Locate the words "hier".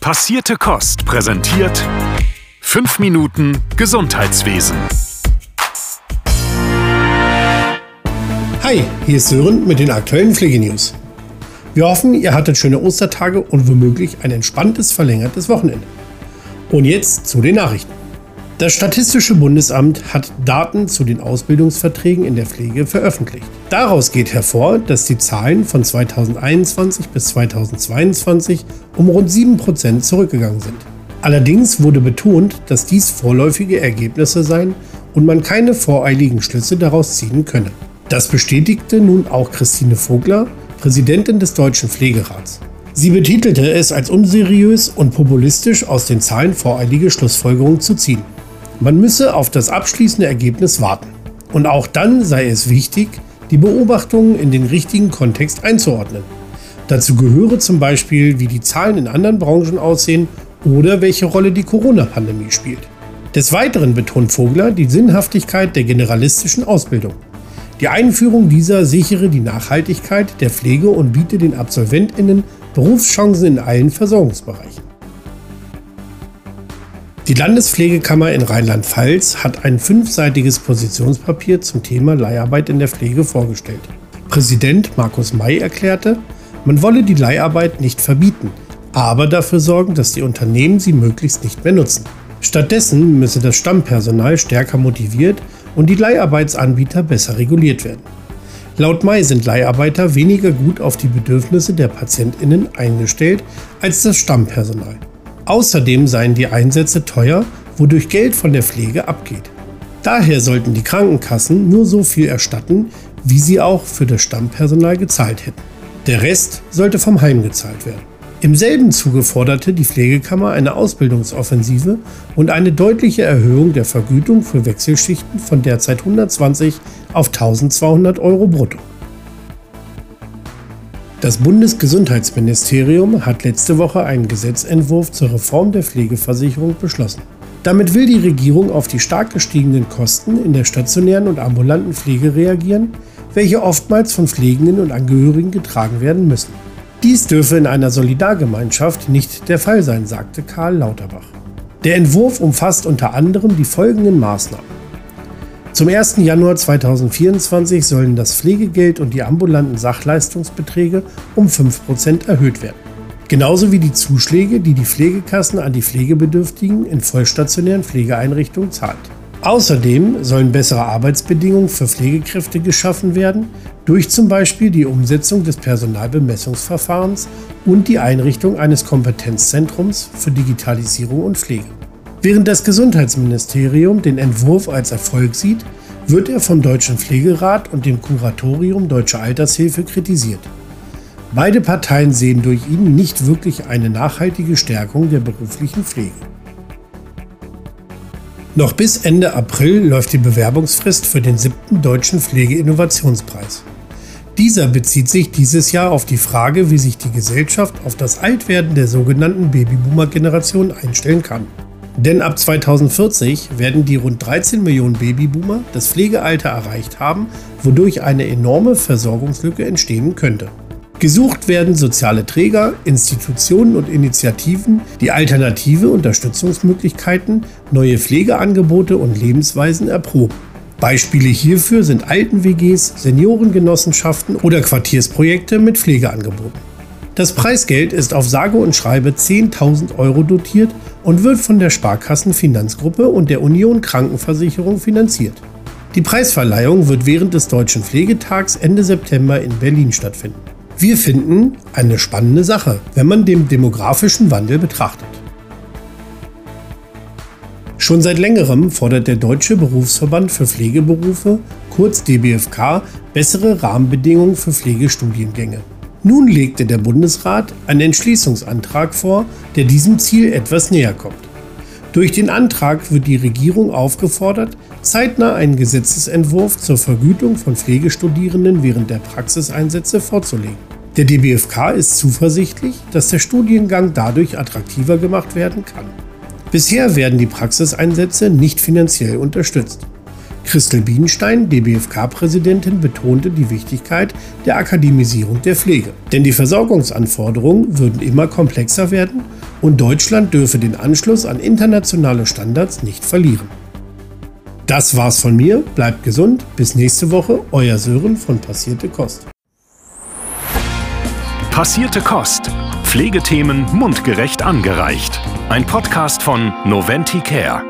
9.04-9.16